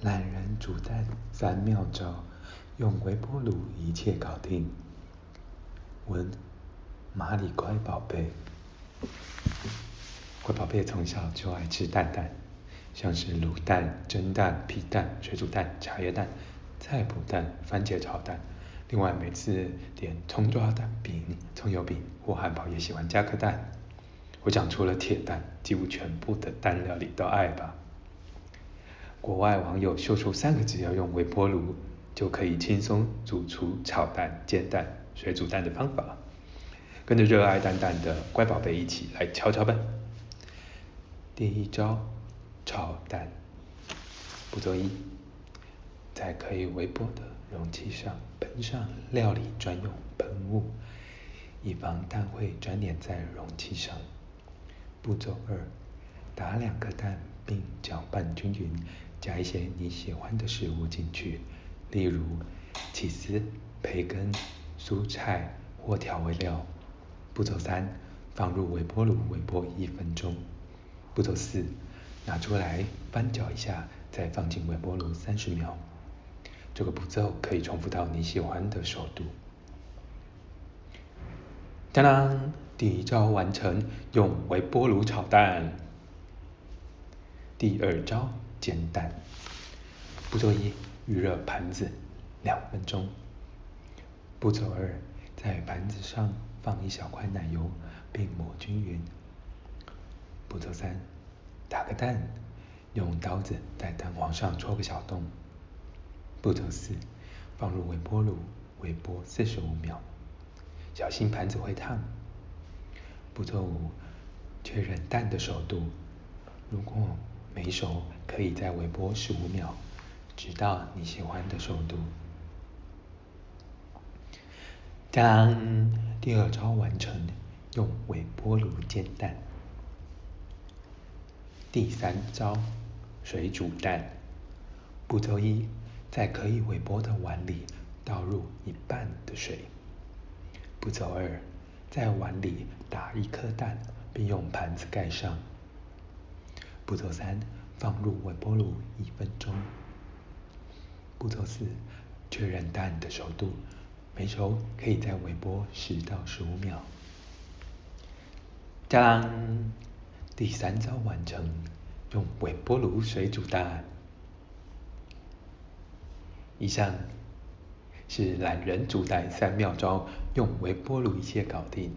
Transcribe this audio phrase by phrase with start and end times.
[0.00, 2.22] 懒人煮蛋三妙招，
[2.76, 4.70] 用微波炉一切搞定。
[6.06, 6.30] 文：
[7.12, 8.30] 麻里乖宝贝。
[10.40, 12.30] 乖宝贝从小就爱吃蛋蛋，
[12.94, 16.28] 像是卤蛋、蒸蛋、皮蛋、水煮蛋、茶叶蛋、
[16.78, 18.38] 菜脯蛋、番茄炒蛋。
[18.90, 23.72] 另外，每次点葱抓蛋饼、葱油饼或汉堡也喜欢加颗蛋。
[24.44, 27.74] 我想，除了铁蛋，几乎全部的蛋料理都爱吧。
[29.20, 31.74] 国外网友秀出三个只要用微波炉
[32.14, 36.16] 就可以轻松煮出炒蛋、煎蛋、水煮蛋的方法，
[37.04, 39.74] 跟着热爱蛋蛋的乖宝贝一起来瞧瞧吧。
[41.34, 41.98] 第一招，
[42.64, 43.30] 炒蛋。
[44.50, 44.90] 步骤一，
[46.14, 50.64] 在可以微波的容器上喷上料理专用喷雾，
[51.62, 53.94] 以防蛋会粘连在容器上。
[55.02, 55.56] 步骤二，
[56.34, 58.72] 打两个蛋并搅拌均匀。
[59.20, 61.40] 加一些你喜欢的食物进去，
[61.90, 62.22] 例如
[62.92, 63.42] 起司、
[63.82, 64.32] 培根、
[64.78, 66.64] 蔬菜或调味料。
[67.34, 67.88] 步骤三，
[68.34, 70.34] 放入微波炉微波一分钟。
[71.14, 71.64] 步骤四，
[72.26, 75.76] 拿出来翻搅一下，再放进微波炉三十秒。
[76.74, 79.24] 这个步骤可以重复到你喜欢的熟度。
[81.92, 83.82] 当当，第一招完成，
[84.12, 85.72] 用微波炉炒蛋。
[87.56, 88.32] 第二招。
[88.60, 89.12] 煎蛋。
[90.30, 90.72] 步骤一：
[91.06, 91.90] 预热盘子
[92.42, 93.08] 两分钟。
[94.38, 94.94] 步骤二：
[95.36, 97.70] 在盘子上放一小块奶油，
[98.12, 99.00] 并抹均匀。
[100.48, 101.00] 步骤三：
[101.68, 102.20] 打个蛋，
[102.94, 105.22] 用刀子在蛋黄上戳个小洞。
[106.40, 106.94] 步骤四：
[107.56, 108.38] 放入微波炉
[108.80, 110.00] 微波四十五秒，
[110.94, 111.98] 小心盘子会烫。
[113.34, 113.90] 步骤五：
[114.62, 115.82] 确认蛋的熟度，
[116.70, 117.16] 如果
[117.58, 119.74] 没熟，可以再微波十五秒，
[120.36, 121.96] 直到你喜欢的熟度。
[125.10, 127.26] 当第二招完成，
[127.74, 129.34] 用微波炉煎蛋。
[131.72, 132.56] 第三招，
[133.24, 134.08] 水煮蛋。
[135.08, 135.66] 步骤一，
[136.12, 137.64] 在可以微波的碗里
[138.04, 139.64] 倒入一半的水。
[140.78, 141.42] 步骤二，
[141.90, 143.76] 在碗里打一颗蛋，
[144.12, 145.36] 并用盘子盖上。
[146.88, 147.38] 步骤三，
[147.76, 149.54] 放入微波炉一分钟。
[151.18, 151.66] 步骤四，
[152.30, 153.50] 确认蛋的熟度，
[154.16, 156.80] 没熟可以再微波十到十五秒。
[158.88, 159.70] 当
[160.34, 161.46] 第三招完成，
[162.12, 163.84] 用微波炉水煮蛋。
[166.58, 166.94] 以上
[168.08, 171.94] 是懒人煮蛋三妙招，用微波炉一切搞定。